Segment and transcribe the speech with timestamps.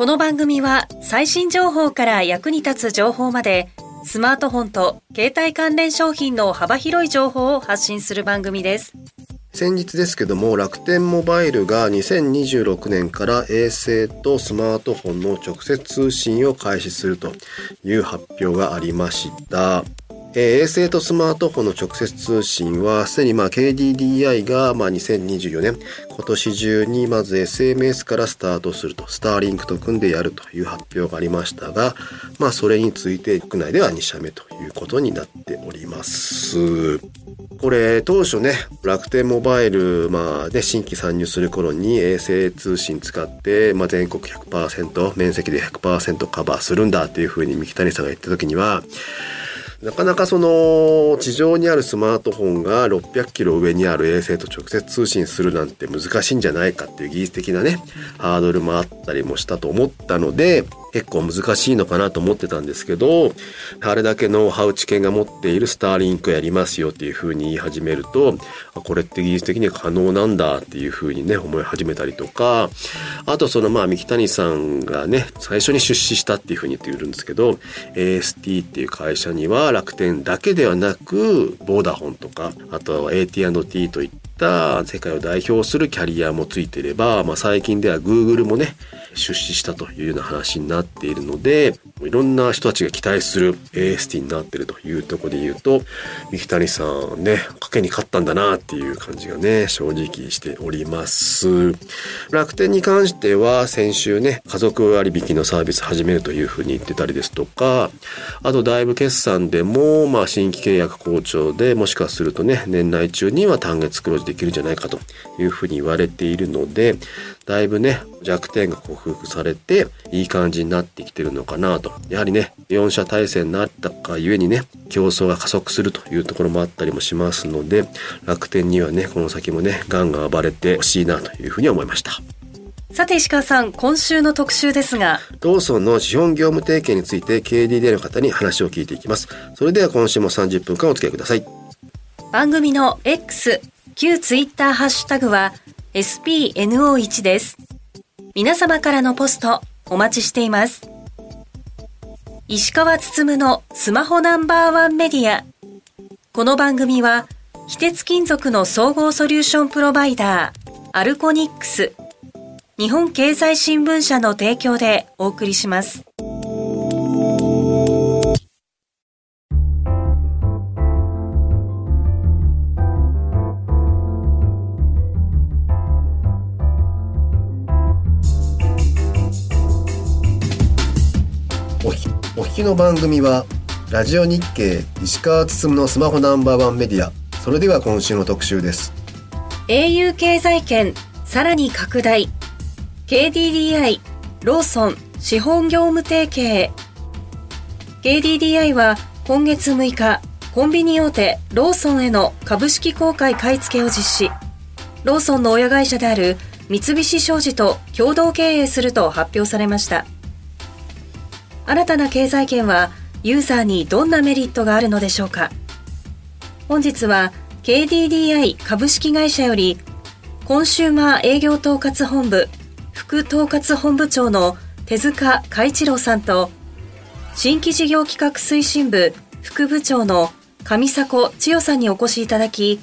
[0.00, 3.68] この番組は最新情報から役に立つ情報まで
[4.02, 8.94] スマートフォンと携帯関連商品の幅広い情報を発信する番組です。
[9.52, 17.34] 先日ですけども楽天モバイルが2026年から衛星とスマートフォンの直接通信を開始すると
[17.84, 19.84] いう発表がありました。
[20.34, 25.76] 衛星とスマートフォンの直接通信はすでにまあ KDDI がまあ2024年
[26.08, 31.96] 今年中にまず SMS からスタートするとスターリンクと組んでやるという発表がありましたが
[32.38, 37.00] まあそれについて国内では2社目ということになっております。
[37.60, 48.82] これ当初ね楽天モバイルまあで新規参入する頃に衛星通信使って、まあ、全国100%面積で100%カバーするんだっていうふうに三木谷さんが言った時には
[49.82, 57.82] なかなかその地上にあるスマートフォンが600キロ上にある衛星と直接通信するなんて難しいんじゃないかっていう技術的なね
[58.18, 63.32] ハードルもあったりもしたと思ったので結構難しいのかなと思ってたんですけど
[63.80, 68.36] あれだけノウハウ知見が持っているスターリンクやりますよっていうふうに言い始めると
[68.74, 72.70] これって技術的に可能なんだっていうふうにね思い始めたりとか
[73.26, 77.58] あとそのまあ三木谷さんがね最初に出資したっていうふうに言ってるんですけど
[77.94, 84.29] AST っていう会社には楽天だけではなくボーダフォンとかあとは AT&T といった
[84.86, 88.74] 世界を代表するキャリアもついてれば、まあ、最近では Google もね
[89.14, 95.82] 出資したというような話になっているのでいろんな人たちが期待する AST になってるというところで言うと
[96.32, 101.72] 三木谷さんね賭けに勝ったんだなっていう感じがね正直しております。
[102.30, 107.90] 楽天に関しては先週ね家族割引のサービス始めるというふうに言ってたりですとか
[108.42, 114.98] あとだいぶ決算でもまあ新規契約好調でもしかするとね年内中には単月黒字できるんじゃないかと
[115.38, 116.96] いうふうに言われているので
[117.46, 121.92] だいぶね弱点が克服されていい感じになってきてるのかなと。
[122.08, 127.84] やはりね4社体制になったかゆえにね競争が加速するというところもあったりもしますので
[128.24, 132.12] 楽天にはねこの先もねガンガン暴れてほしいなというふうに思いました。
[132.92, 135.20] さて石川さん今週の特集ですが。
[135.40, 139.28] ローソンの資本業務提携について KDD の方に話を聞いていきます。
[139.54, 141.44] それでは今週も30分間お付き合いください。
[142.32, 143.60] 番組の X
[143.94, 145.52] 旧ツイッターハッシュタグは
[145.92, 147.56] SPNO1 です。
[148.36, 150.88] 皆様からのポストお待ちしています。
[152.46, 155.44] 石川つつむのスマホナンバーワンメディア。
[156.32, 157.26] この番組は、
[157.66, 161.92] 非鉄金属の総合ソリューションプロバイダー、アルコニックス、
[162.78, 166.04] 日本経済新聞社の提供でお送りします。
[182.60, 183.46] きの番組は
[183.90, 187.10] ラジオ日経石川つつむのスマホナンバーワンメディア。
[187.38, 188.92] それでは今週の特集です。
[189.68, 190.92] au 経済圏
[191.24, 192.28] さらに拡大。
[193.06, 194.00] KDDI
[194.44, 196.70] ローソン資本業務提携。
[198.02, 198.96] KDDI は
[199.26, 200.20] 今月6日
[200.54, 204.30] コンビニ大手ローソンへの株式公開買い付けを実施。
[205.04, 206.36] ローソンの親会社である
[206.68, 210.04] 三菱商事と共同経営すると発表されました。
[211.70, 212.90] 新たな経済圏は
[213.22, 215.52] ユーザーにどんなメリットがあるのでしょうか？
[216.66, 217.32] 本日は
[217.62, 219.78] KDDI 株式会社より
[220.46, 222.48] コンシューマー営業統括本部
[222.92, 226.50] 副統括本部長の手塚海一郎さんと
[227.36, 230.32] 新規事業企画推進部副部長の
[230.64, 232.80] 上迫千代さんにお越しいただき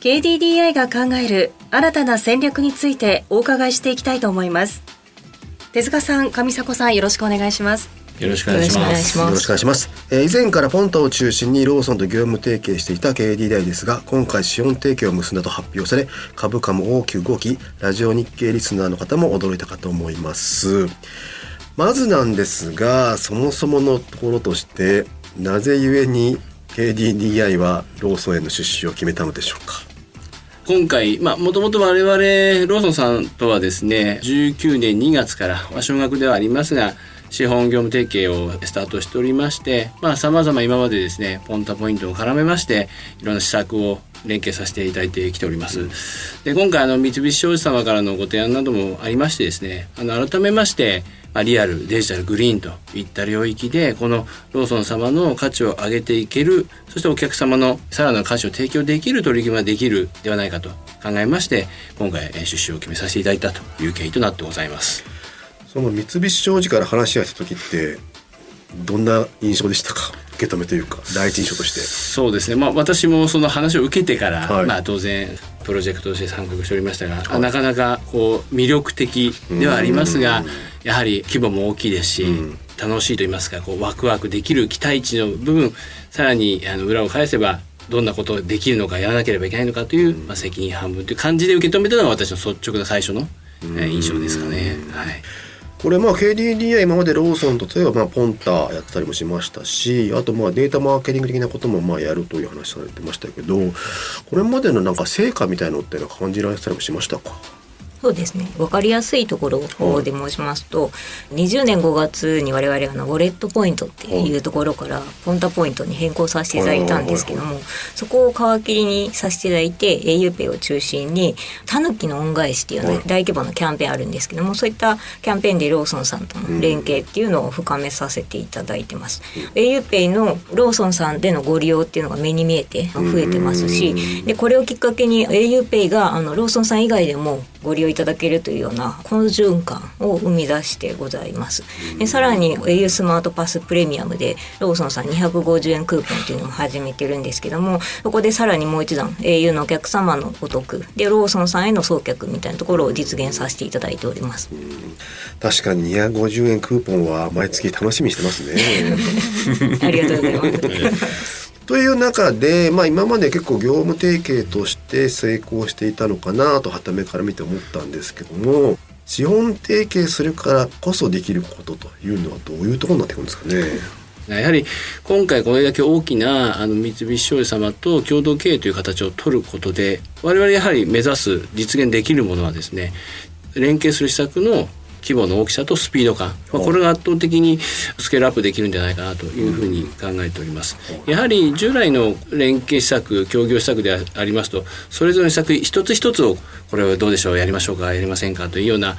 [0.00, 4.82] KDDI が考える新たな戦略についてお伺いしていきたいと思います。
[5.70, 8.02] 手塚さん上迫さんよろしくお願いします。
[8.20, 9.18] よろしくお願いします。
[9.18, 9.90] よろしくお願いします。
[10.10, 16.06] えー、以前からフォントを中心にローソンと業務提携していた KDDI ですが、今回資本提携を結んだと発表され、
[16.36, 20.86] 株価も大きく動き、ラジオ日経リスナーの方も驚いたかと思います。
[21.76, 25.06] まずなんですが、そもそものところとして、
[25.36, 26.38] なぜゆえに
[26.68, 29.82] KDDI はローソンへの出資を決めたのでしょうか？
[30.66, 36.94] 今回、まあ、もともと我々、ローソンさんとはですね、19年2月から、まあ、少額ではありますが、
[37.34, 42.88] 資本業務提携をスタートしておりましてさまざ、ま今までですねポンタポイントを絡めまして
[43.20, 46.44] いろんな施策を連携させていただいてきております。
[46.44, 51.02] で今回あの三菱商事様からのご提案などもありましてですねあの改めまして
[51.34, 60.70] ま、リアルデジタルグリーンといった領域でこのローソン様の価値を上げていけるそしてお客様のさらなる価値を提供できる取り組みができるではないかと
[61.02, 61.66] 考えまして
[61.98, 65.13] 今回出資を決めさせていただいたという経緯となってございます
[65.74, 67.98] その三菱商事から話し合った時って
[68.86, 70.12] どんな印象でしたか？
[70.36, 71.80] 受け止めというか第一印象として。
[71.80, 72.56] そうですね。
[72.56, 75.28] まあ私もその話を受けてから、はい、まあ当然
[75.64, 80.44] プロジェクトとして参画しておりましたが、はい、なかなかこう魅力的ではありますが
[80.84, 82.26] やはり規模も大きいですし、
[82.80, 85.72] 楽しいと言いますかこうワクワクできる期待値の部分
[86.10, 93.28] さらにあの裏を返せばどんなことができるのかやらなければいけないのかという、まあ、責任半分という感じで受け止めたのが私の率直な最初の、
[93.78, 94.76] え印象ですかね。
[94.92, 95.22] はい
[95.84, 103.58] これまあ KDDI 今までローソンと例えばまあポンタやってたりもしましたしあとまあデータマーケティング的なこともまあやるという話されてましたけど
[104.30, 107.32] これまでのなんか成果みたいのっていうのは感じられたりもしましたか？
[108.04, 108.44] そうですね。
[108.58, 110.88] 分かりやすいところで申しますと、は
[111.32, 117.58] い、20年5月に我々あのウォレットポイントっていうところからポンタポイントに変更させていただいたんですけども、
[117.94, 121.34] そこを皮切りにさせていただいて auPay を中心に
[121.64, 129.22] タヌキの恩返しっていう、ね、大規模なキャンペーンあるんですけどもそういったキャンペーンでローソンさんとの連携っていうのを深めさせていただいてます。
[129.54, 141.64] auPay のローソンさんでのご利用っていうのが目に見えて増えてますしでこれをきっかけに auPay があのローソンさん以外でもご利用いただけるというような好循環を生み出してございます。
[141.98, 154.50] でさらに au スマートパスプレミアムでローソンさん250円クーポンっていうのも始めてるんですけどもそこでさらにもう一段 au のお客様のお得でローソンさんへの送客みたいなところを実現させていただいております。
[155.40, 159.78] 確かに250円クーポンは毎月楽しみしてますね。
[159.82, 161.33] ありがとうございます。
[161.66, 168.76] という中で、まあ、今まで結構業務提携として成功していたのかなとはためから見て思ったんですけども
[169.06, 174.40] 資本提携するからこそできることというのはどういうところになってくるんですかね？
[174.40, 174.64] やはり
[175.02, 182.94] 今回これだけ大きなあの三菱商事様と共同経営という形を取ることで我々やはり目指す実現できるものはですね
[183.54, 184.68] 連携する施策の
[185.04, 190.76] 規模の大きさとスピード感、まあ、これが圧倒的にスケールアップできるんじゃないかなというふうに考えております。
[191.06, 196.36] やはり従来の連携施策協業施策でありますとそれぞれの施策一つ一つを
[196.70, 198.96] これはどうでしょうやりましょうかやりませんかというような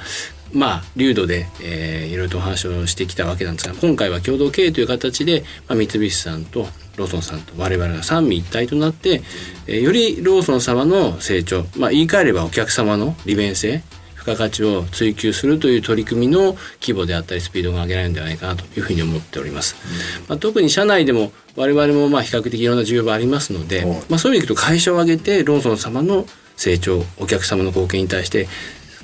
[0.52, 6.66] まあ、流度で、えー、いろいろとお話をしてきたわけなんですが今回は共同経営という形で、まあ、三菱さんと
[6.96, 9.22] ローソンさんと我々が三位一体となって、
[9.66, 13.82] えー、よりローソン様の成長、まあ、言い換えればお客様の利便性
[14.26, 19.76] 付加価値を追求するという取り組みの規模であったりスピードが上げられるんではないかなというふうに思っております。
[20.28, 26.26] まあ、特に社内でも我々もまあ比較的いろんな事業がありますので、まあ、そういう意味でいくと会社を挙げてローソン様の
[26.56, 28.48] 成長お客様の貢献に対して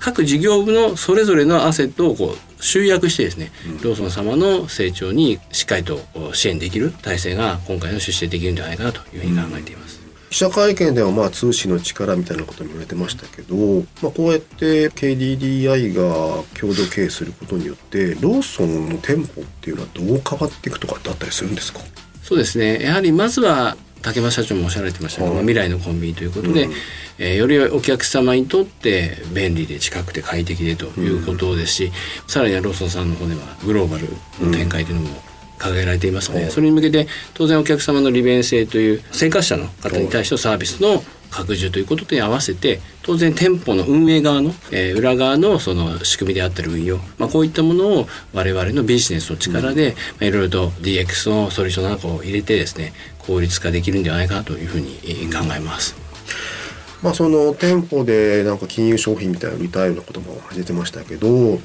[0.01, 3.53] 各事業部のそれぞれのアセットをこう集約してですね、
[3.83, 6.01] ローソン様の成長にしっかりと
[6.33, 9.92] 支援できる体制が今回の出資でできるんじゃないかなというふうに考えています。
[10.33, 13.55] 記者会見ではまあ通信の力みたいなことも言われてましたけど、
[14.03, 21.81] まあ、こうやって KDDI が共同経営することによってローソンの店舗っていうのはどう変わっていくとかってあったりするんですか？
[22.23, 22.83] そうですね。
[22.83, 26.73] やはりまずは竹間社長もおっしゃられてましたけど、はい、未来のコンビニということで、うん、
[27.19, 31.93] えー、よりお客様にとって便利で近くて快適でということですし、うん、
[32.27, 34.09] さらにはローソンさんの方ではグローバル
[34.41, 35.32] の展開というのも、
[35.63, 54.99] 掲げられていますので、それに向けて当然お客様の利便性という生活者の方に対してのサービスの拡充ということに合わせて当然店舗の運営側の、えー、裏側のその仕組みであったり運用、まあ、こういったものを我々のビジネスの力で、まあ、いろいろと DX のソリューションなんかを入れてですね効率化できるんではないかなというふうに
[55.33, 55.97] 考えます。
[57.03, 61.59] まあ、その店舗でなんか金融商品みたいな売りたいようなことも始めてましたけど、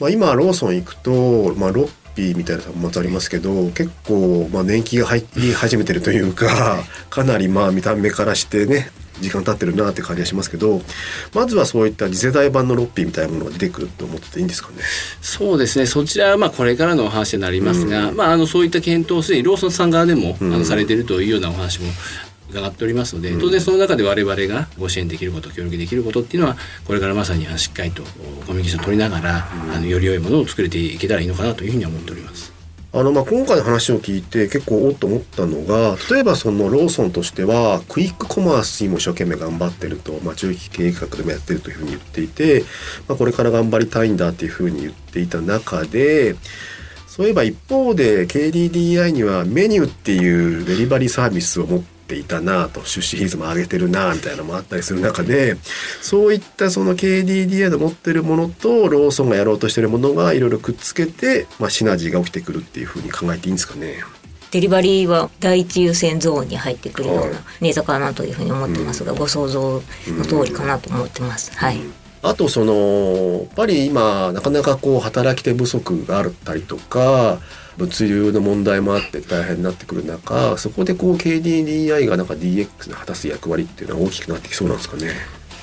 [0.00, 8.90] まあ、今ローソン行くと、まあ、ロッピーみたいなもありますけど結構まあ年季が入り始めてるというかかなりまあ見た目からしてね
[9.20, 10.80] 時間経ってるなって感じがしますけど
[11.34, 14.78] まずはそういった次世代版のロッピーみたいなものが出てくると思ってていいんですかね？
[15.20, 15.86] そうですね。
[15.86, 21.92] そちらはまあこれからのお話になりますが、うん、まあ、あのそういった検討をすでにローソンさん側でも、あのされているというようなお話も
[22.50, 28.02] 伺っておりますので、当然その中で我々がご支援できること協力できることっていうのはこれからまさにしっかりと
[28.46, 32.54] コミュニケーションを取りながら、あのより良いものを作れていけたらいいのかなというふうに思っております。
[32.96, 42.62] あのまあ今回の話を聞いて結構おっと思ったのが例えばそのローソンとしてはクイックコマースにも一生懸命頑張ってると、まあ、中期経営企画でもやってるというふうに言っていて、
[43.08, 46.36] まあ、これから頑張りたいんだっていうふうに言っていた中で
[47.08, 55.56] そういえば一方で KDDI にはメニューっていうデリバリーサービスを持っていたなと出資比率も上げてるなみたいなのもあったりする中で
[56.00, 63.96] そういったその KDDI の持ってるものとローソンがやろうとしてるものがいろいろくっつけて、まあ、シナジーが起きてくるっていうふうに考えていいんですかね。
[64.50, 71.52] デリバリーは第一優先ゾーンに入ってくるようなネタかなというふうに思ってますが、ご想像の通りかなと思ってます。
[71.56, 71.80] はい。
[72.22, 72.74] あとその
[73.40, 77.40] やっぱり今なかなかこう働き手不足があったりとか
[77.76, 85.10] 物流の問題もあって大変になってくる中そこでこう KDDI がなんか DX の果たす役割っていうのは大きくなってきそうなんですかね？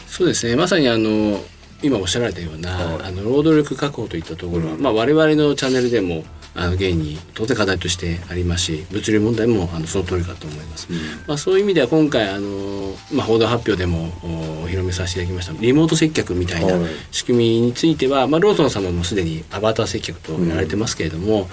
[0.07, 0.55] そうですね。
[0.55, 1.39] まさにあの
[1.81, 6.23] 今おっしゃられたような、はい、あの労働力確保といったところは、うん、まあ、我々のチャンネルでも
[6.53, 15.61] あの現に当然課題としてありますし物流問題もあのその通りかと思います、うん、まあ、そういう意味では今回あの、まあ、報道発表でもお披露目させていただきました。
[15.61, 16.73] リモート接客みたいな
[17.11, 21.47] 仕組みについては、まあ、ローソン様もすでにアバター接客とやられてますけれども、うん、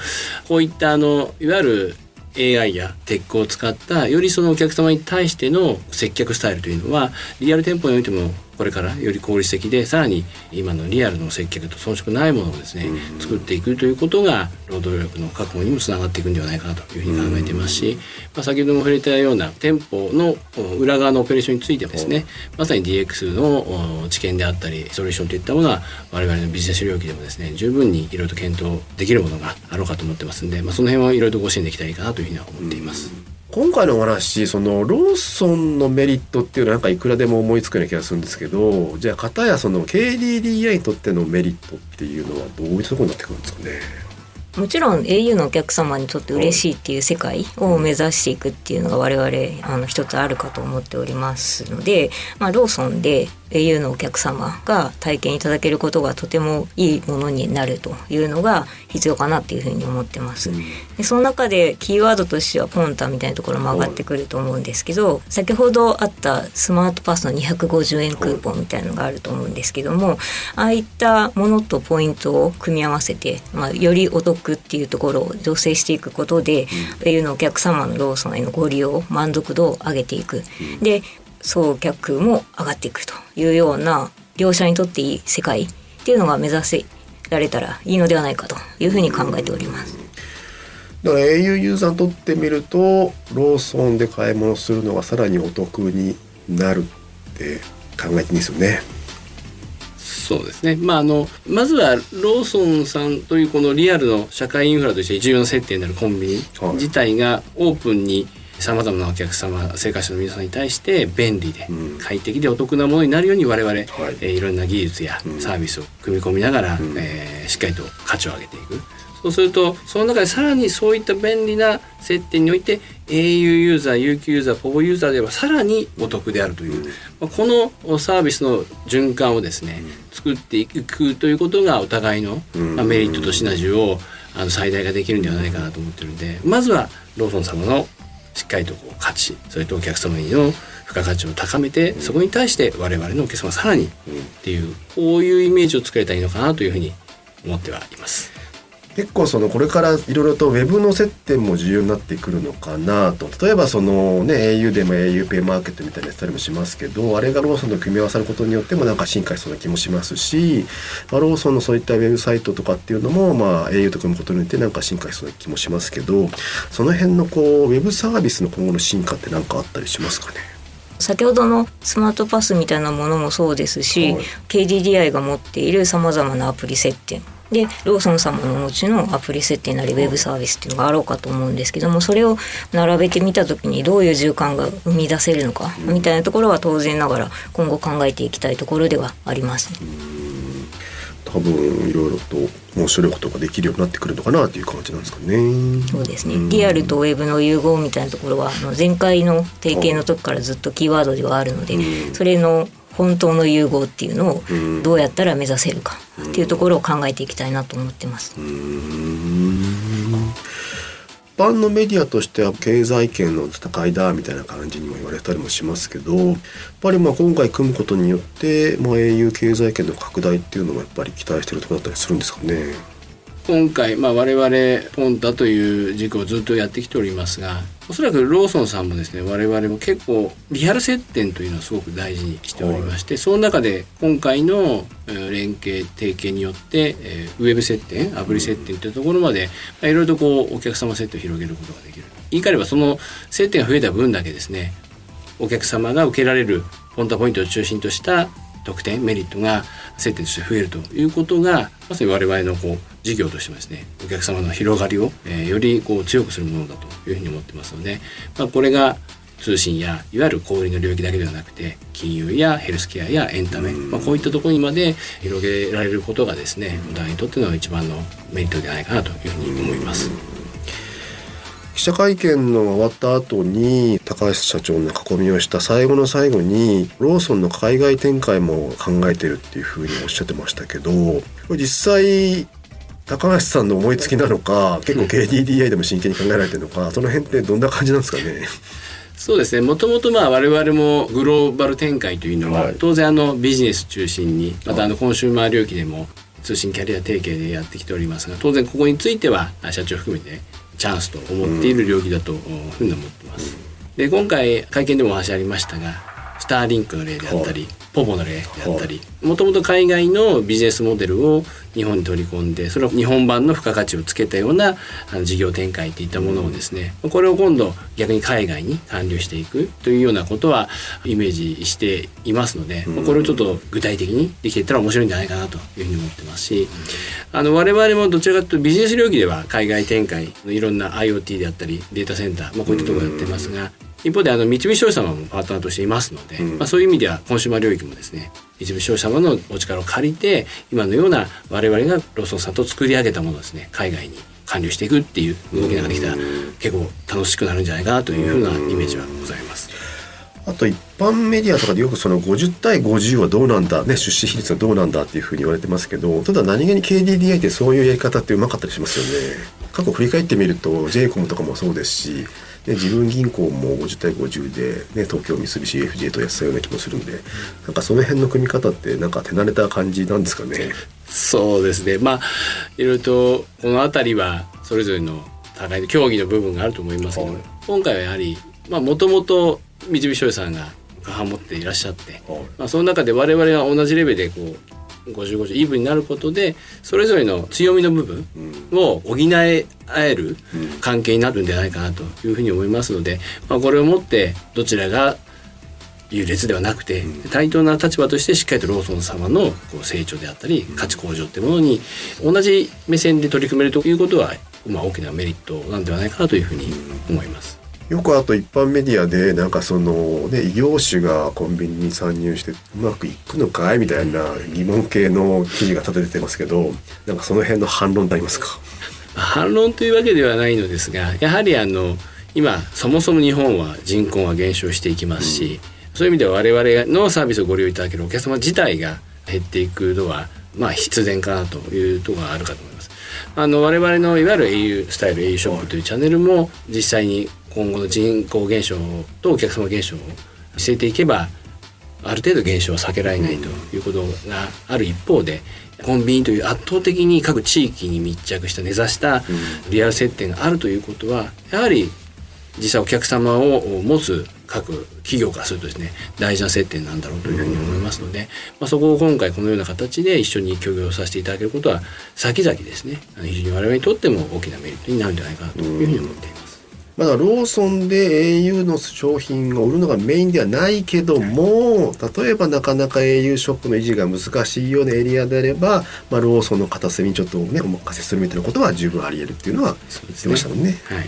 [0.48, 1.96] こういったあのいわゆる
[2.36, 12.88] AI やテックを使ったよりそのお客様に対しての接客スタイルというのはリアル店舗においてもこれからより効率的でさらに今のリアルの接客と遜色ないものをですね、
[13.20, 17.98] 作っていくということが労働力の確保にもつながっていくんではないかなというふうに考えていますし、
[18.34, 20.36] まあ、先ほども触れたような店舗の
[20.76, 33.37] 裏側のオペレーションについてはですねまさに DX の知見であったりソリューションといったものは我々のビジネス領域でもですね十分にいろいろと検討できるものがあろうかと思ってますんで、まあ、その辺はいろいろとご支援できたらいいかなというふうには思っています。
[33.50, 44.07] 今回のお話そのローソンのメリットっていうのはなんかいくらでも思いつくような気がするんですけどじゃあ片やその KDDI にとってのメリットっていうのはどういうところになってくるんですかね？
[44.58, 49.28] もちろん au のお客様にとって嬉しいっていう世界を目指していくっていうのが我々
[49.62, 52.10] あの一つあるかと思っておりますので、
[52.40, 60.50] まあ、ローソンで au のお客様が体験いただけることがとてもいいものになるというのが必要かなっていうふうに思ってます。
[60.96, 70.18] でその中でキーワードとしてはポンタみたいなところも上がってくると思うんですけど先ほどあったスマートパスの250円クーポンみたいなのがあると思うんですけども
[70.56, 76.66] ああいったものとポイントを組み合わせて、まあ、よりお得っていうところを醸成していくことで、
[77.00, 80.42] au のお客様のローソンへのご利用満足度を上げていく。
[80.82, 81.02] で
[81.40, 85.68] 送客も上がっていくというような両者にとっていい世界っ
[86.04, 86.84] ていうのが目指せ
[87.30, 89.96] られたらいいのではないかというふうに考えております。
[91.02, 96.16] だから au ユーザーにとってみるとローソンで買い物するのがさらにお得に
[96.48, 97.58] なるって
[98.00, 98.80] 考えていいんですよね。
[100.28, 106.34] そうですね、まあ、あのまずはローソンさんというこのリアルの社会インフラとして重要な設定になるコンビニ
[106.74, 111.66] 自体がオープンにさまざまなお客様生活者の皆さんに対して便利で
[111.98, 113.86] 快適でお得なものになるように我々、はい。
[113.86, 118.82] えー、いろんな技術やサービスを組み込みながら、うん、えー、しっかりと価値を上げていく。
[119.22, 132.42] そうするとその中でさらにそういった便利な設定において au ユーザー UQ ユーザー POVO ユーザーではさらにお得であるという、うん、このサービスの循環をですね、うん、作っていくということがお互いの、
[132.76, 133.98] まあ、メリットとシナジーを
[134.36, 137.86] あの最大化できるんではないかなと思ってるんでまずはローソン様の
[138.34, 140.52] しっかりとこう価値それとお客様にの
[140.88, 143.88] 付加価値を高めて、そこに対して我々のお客様さらにっ
[144.42, 146.94] ていうこういうイメージを作れたらいいのかなというふうに
[147.44, 148.37] 思ってはいます。
[148.96, 153.28] 結構そのこれからいろいろとウェブの接点も重要になってくるのかなと。
[153.40, 160.66] 例えばそのね au でも auPay マーケットみたいなやつたりもしますけどあれがローソンと組み合わさることによってもなんか進化しそうな気もしますし、
[161.12, 166.28] まあ、ローソンのそういったウェブサイトとかっていうのもまあ au と組むことによってなんか進化しそうな気もしますけど
[166.70, 170.38] その辺のこうウェブサービスの今後の進化って何かあったりしますかね？
[170.98, 182.36] 先ほどのスマートパスみたいなものもそうですし、はい、KDDI が持っているさまざまなアプリ設定でローソン様のお持ちのアプリ設定なりウェブサービスっていうのがあろうかと思うんですけどもそれを
[182.72, 189.70] 並べてみた時にどういう循環が生み出せるのかみたいなところは当然ながら今後考えていきたいところではあります、
[191.24, 191.52] 多分
[191.88, 192.36] いろいろと
[192.76, 195.82] 面白いことができるようになってくるのかなという感じなんですかね。
[195.90, 196.36] そうですね。
[196.48, 201.76] リアルとウェブの融合みたいなところはあの前回の提携の時からずっとキーワードではあるので、
[202.14, 204.42] それの本当の融合っていうのを
[204.82, 208.34] どうやったら目指せるかっていうところを考えていきたいなと思ってます。
[211.38, 216.36] 一般のメディアとしては経済圏の戦いだみたいな感じにも言われたりもしますけどやっ
[216.80, 222.74] ぱりまあ今回組むことによって、まあ、au 経済圏の拡大っていうのもやっぱり期待してるところだったりするんですかね。
[223.46, 239.48] 今回、まあ、我々ポンタという軸をずっとやってきておりますがおそらくローソンさんもですね我々も結構リアル接点というのをすごく大事にしておりまして、その中で今回のえー連携提携によって、えーウェブ接点アプリ接点というところまで、
[239.80, 242.04] まあいろいろとこうお客様接点を広げることができる。
[242.30, 242.98] 言い換えればその
[243.30, 244.72] 接点が増えた分だけですね
[245.38, 246.62] お客様が受けられる
[246.94, 248.28] ポンタポイントを中心とした
[248.68, 249.64] 特典メリットが
[249.96, 258.00] 接点として増えるということがまさに我々のこう事業としてもですねお客様の広がりを、えーよりこう強くするものだというふうに思ってますので、
[258.38, 258.98] まあ、これが
[259.38, 267.96] 通信やいわゆる小売りの領域だけではなくて金融やヘルスケアやエンタメ、まあ、こういったところにまで広げられることがですねお互いにとっての一番の
[268.32, 270.37] メリットではないかなというふうに思います。
[271.78, 280.90] 記者会見の終わった後に高橋社長の囲みをした最後の最後にローソンの海外展開も考えてるっていうふうにおっしゃってましたけど
[281.50, 282.48] 実際
[283.06, 288.48] 高橋さんの思いつきなのか結構 KDDI でも真剣に考えられてるのかその辺ってどんな感じなんですかね？
[289.16, 289.64] そうですね。
[289.64, 292.74] もともとまあ我々もグローバル展開というのは、はい。
[292.76, 296.08] 当然あのビジネス中心にまたあのコンシューマー領域でも
[296.42, 300.40] 通信キャリア提携でやってきておりますが当然ここについてはあ社長含めて
[300.78, 303.56] チャンスと思っている領域だというふうに思ってます。
[303.96, 307.66] で今回会見でもお話ありましたがスターリンクの例であったり、
[307.98, 311.42] ポポの例であったりもともと海外のビジネスモデルを
[311.74, 314.76] 日本に取り込んでそれを日本版の付加価値をつけたような
[315.12, 320.68] あの事業展開といったものをですねこれを今度逆に海外に還流していくというようなことは
[321.04, 326.68] イメージしていますので、これをちょっと具体的にできていったら面白いんじゃないかなというふうに思ってますし
[327.32, 333.87] あの我々もどちらかというとビジネス領域では海外展開のいろんな IoT であったりデータセンター、まあ、こういったところをやってますが。
[334.04, 346.16] 一方であの三菱商社様もパートナーとしていますので、まあ、そういう意味ではコンシューマー領域もですね三菱商社様のお力を借りて今のような我々がローソンさんと作り上げたものをですね海外に還流していくっていう動きができたら
[346.58, 349.68] 結構楽しくなるんじゃないかなというふうなイメージはございます。
[350.46, 359.36] あと一般メディアとかでよくその50対50はどうなんだ、ね、出資比率はどうなんだっていうふうに言われてますけどただ何気に KDDI ってそういうやり方ってうまかったりしますよね。
[359.72, 362.26] 過去振り返ってみると j イコムとかもそうですし、
[362.66, 367.12] ね、自分銀行も50対50で、ね、東京三菱 UFJ とやってたような気もするんで
[367.64, 370.72] なんかその辺の組み方ってなんか手慣れた感じなんですかね？
[371.06, 371.98] そうですね。
[371.98, 372.20] まあ
[372.76, 375.24] いろいろとこの辺りはそれぞれの
[375.56, 377.42] 互いの競技の部分があると思いますけど、はい。
[377.66, 378.36] 今回はやはり
[378.68, 380.68] もともと三菱商事さんが
[381.02, 382.20] 過半持っていらっしゃって、
[382.58, 384.56] まあ、その中で我々が同じレベルでこう
[385.12, 388.26] 5050イーブンになることでそれぞれの強みの部分
[388.72, 390.36] を補え合える
[390.80, 393.18] 関係になるんじゃないかなというふうに思いますので、
[393.48, 395.16] まあ、これをもってどちらが
[396.10, 401.80] 優劣ではなくて対等な立場としてしっかりとローソン様のこう成長であったり価値向上っていうものに
[402.22, 404.32] 同じ目線で取り組めるということは、
[404.66, 406.72] まあ、大きなメリットなんではないかなというふうに
[407.10, 407.57] 思います。
[407.88, 416.72] よくあと一般メディアでなんかそのね異業種がコンビニに参入してうまくいくのかいみたいな疑問系の記事が立ててますけど
[417.06, 418.46] なんかその辺の反論ってありますか？
[419.14, 421.96] 反論というわけではないのですがやはりあの
[422.34, 425.58] 今そもそも日本は人口が減少していきますし、
[425.94, 432.90] そういう意味では我々のサービスをご利用いただけるお客様自体が減っていくのはまあ必然かなというところがあるかと思います。
[433.34, 438.76] あの我々のいわゆる au スタイル au ショップというチャンネルも実際に今後の人口減少
[439.20, 440.04] とお客様減少を見
[440.58, 441.26] 据えていけば
[442.04, 445.40] ある程度減少は避けられないということがある一方で
[445.82, 449.24] コンビニという圧倒的に各地域に密着した根ざした
[449.70, 451.90] リアル接点があるということはやはり
[452.58, 455.90] 実際お客様を持つ各企業からするとですね
[456.20, 458.28] 大事な接点なんだろうというふうに思いますので、
[458.60, 461.82] まあ、そこを今回このような形で一緒に協業させていただけることは
[462.14, 466.37] 先々ですね非常に我々にとっても大きなメリットになるんじゃないかなというふうに思っています。
[466.98, 479.76] まだローソンで au の商品を売るのがメインではないけども例えばなかなか au ショップの維持が難しいようなエリアであれば、まあ、ローソンの片隅にちょっとねお任せするみたいなことは十分あり得るっていうのは
[480.08, 480.74] 言ってましたもんね。
[480.86, 481.06] はい。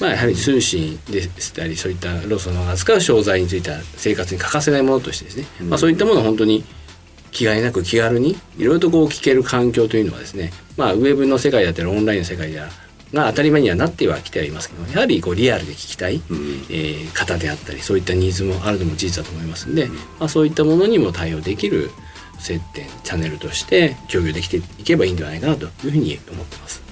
[0.00, 6.64] まあ、やはり通信でしたりそういったローソンの扱う商材については生活に欠かせないものとしてですね、まあ、そういったものを本当に
[7.32, 12.68] 気概なく気軽にいろいろとこう聞ける環境というのはですね、まあ、ウェブの世界だったりオンラインの世界では
[13.16, 19.88] が当たり前にはなってはきてはいますけどやはりこうリアルで聞きたい、えー方であったりそういったニーズもあるのも事実だと思いますんで、
[20.20, 21.90] まあ、そういったものにも対応できる
[22.38, 26.82] 接点チャンネルとして共有できていけばいいんではないかなというふうに思ってます。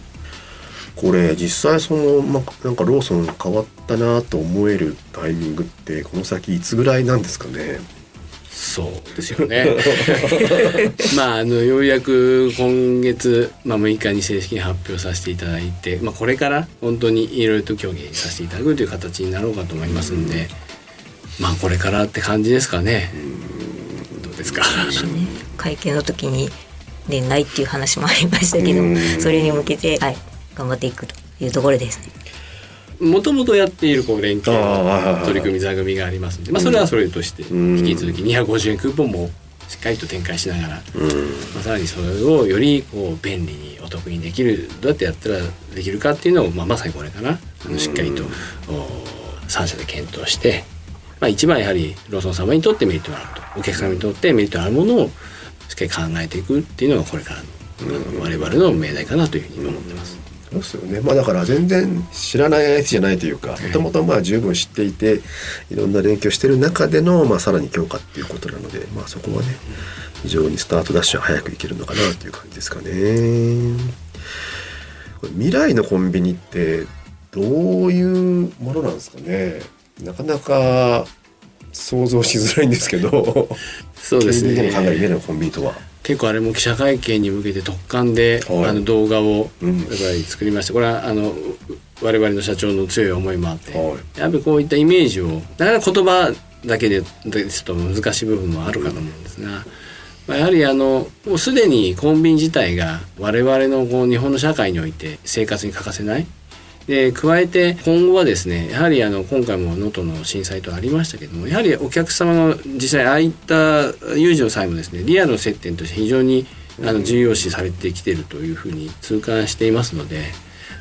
[0.96, 7.80] これ実際その、まあ、なんかローソン変わったなと思えるタイミングってこの先いつぐらいなんですかね？
[8.54, 9.66] そうですよね。
[11.16, 20.48] まああのようやく今月、まあ、6日に正式に発表させていただいて、まあ、これから本当にいろいろと協議させていただくという形になろうかと思いますんで、
[21.40, 23.12] まあこれからって感じですかね。
[24.22, 24.62] どうですか？
[25.56, 26.48] 会見の時に
[27.08, 30.16] 年内っていう話もありましたけどうんそれに向けて、はい、
[30.54, 32.04] 頑張っていくというところですね。
[33.00, 37.78] もともとやっているこう連携の取り組み座組がありますので、まあ、それはそれとしてうん。
[37.78, 39.30] 引き続き250円クーポンも
[39.68, 41.02] しっかりと展開しながら、うん。
[41.54, 45.38] まあ、さらにそれをよりこう便利にお得にできるどうやってやったら
[45.74, 48.24] できるかっていうのを、まあ、まさにこれからあのしっかりと
[48.68, 48.86] お
[49.48, 50.64] 3社で検討して、
[51.20, 53.44] まあ、一番やはりローソン様にとってメリットがあると。
[53.56, 55.10] お客様にとってメリットがあるものを
[55.68, 57.46] しっかり考えていくっていうのがこれからの
[57.80, 60.23] あの我々の命題かなというふうに今思ってます。
[60.62, 61.00] そうですよね。
[61.00, 65.20] まあだから全然知らない相手じゃないというか、もともとまあ十分知っていて、
[65.70, 69.48] いろんな連携をしている中での、まあさらに強化っていうことなので、まあそこはね、
[70.22, 73.76] 非常にスタートダッシュは早くいけるのかなという感じですかね。
[75.34, 76.84] 未来のコンビニって
[77.30, 77.40] ど
[77.86, 79.60] ういうものなんですかね？
[80.02, 81.06] なかなか
[81.72, 83.48] 想像しづらいんですけど、
[83.96, 84.70] そうですね
[85.26, 85.74] コンビニとは。
[86.04, 88.64] 結構あれも記者会見に向けて特貫で、はい。
[88.66, 89.78] あの動画をうん。
[89.78, 91.34] やっぱり作りましたこれはあのう
[92.02, 94.20] 我々の社長の強い思いもあって、はい。
[94.20, 95.26] やっぱりこういったイメージを
[95.58, 96.32] なかなか言葉
[96.66, 99.64] だけでですと難しい部分もあるかと思うんですが、
[100.26, 106.26] まあ、やはりあのもうすでにコンビニ自体が我々のこう日本の社会において生活に欠かせない
[106.86, 116.46] で加えて今後はですねやはりあの今回も能登の震災とありましたけどもやはりお客様の実際ああいった有事の際もですねリアルの接点として非常に
[116.80, 120.24] あの重要視されてきているというふうに痛感していますので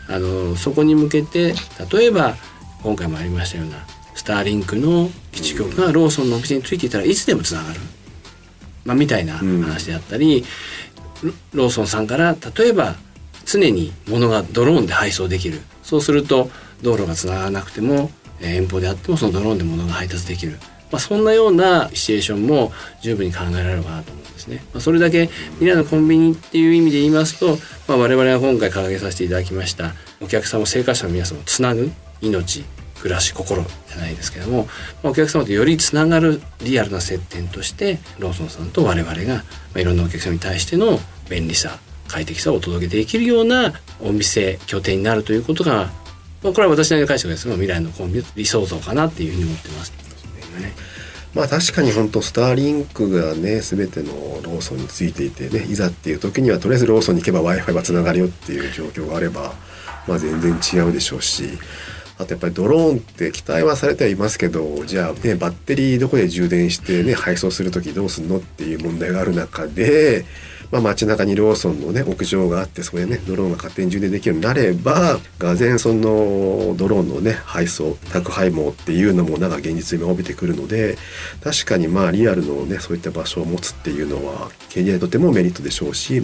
[0.09, 1.53] あのそこに向けて
[1.91, 2.35] 例えば
[2.81, 3.77] 今回もありましたような
[4.15, 7.79] スターリンクの基地局がローソンのお店についていたらいつでもつながる、
[8.83, 10.43] まあ、みたいな話であったり、
[11.23, 12.95] ロローソンさんから例えば
[13.45, 16.49] 常に物がドローンで配送できるそうすると
[16.81, 18.09] 道路がつながらなくても
[18.41, 20.57] 遠方であってもそのドローンで物が配達できる、
[20.91, 24.63] まあ、そんなようなシチュエーションも十分に考えられるかなと思うんですね。
[24.73, 25.27] まあ、それだけ
[25.59, 31.91] 未来のコンビニっていう意味で言いますと、まあ、我々は今回掲げさせていただきましたお客様生活者の皆様をつなぐ
[32.21, 32.63] 命
[32.99, 34.63] 暮らし心じゃないですけども、
[35.03, 39.43] まあ、お客様とよりつながるリアルな接点としてローソンさんと我々が、ま
[39.75, 41.79] あ、いろんなお客様に対しての便利さ
[42.13, 45.89] 快適さをお届けできるようなお店拠点になるということが、
[46.43, 49.93] まあ、これは私なりの解釈ですが未来のコンビ理想像かなっていうふうに思ってます。
[51.33, 54.11] まあ確かに本当スターリンクがね全ての
[54.43, 59.55] ローソンについていてねいざっていう時にはとりあえずローソンに行けば w i f i はつながるよっていう状況があれば、
[60.07, 61.45] まあ、全然違うでしょうし
[62.19, 70.25] あとやっぱりドローンって期待はされてはいますけどじゃあねバッテリーどこで充電してね配送する時どうすんのっていう問題がある中で。
[70.73, 80.97] まあ、街中にローソンのね屋上があってそこでねドローンが勝手に充電できるようになればがぜんそのドローンのね配送宅配網っていうのもなんか現実味を帯びてくるので
[81.43, 86.21] 確かにまあリアルのねそういった場所を持つっていうのは経営にとてもメリットでしょうし、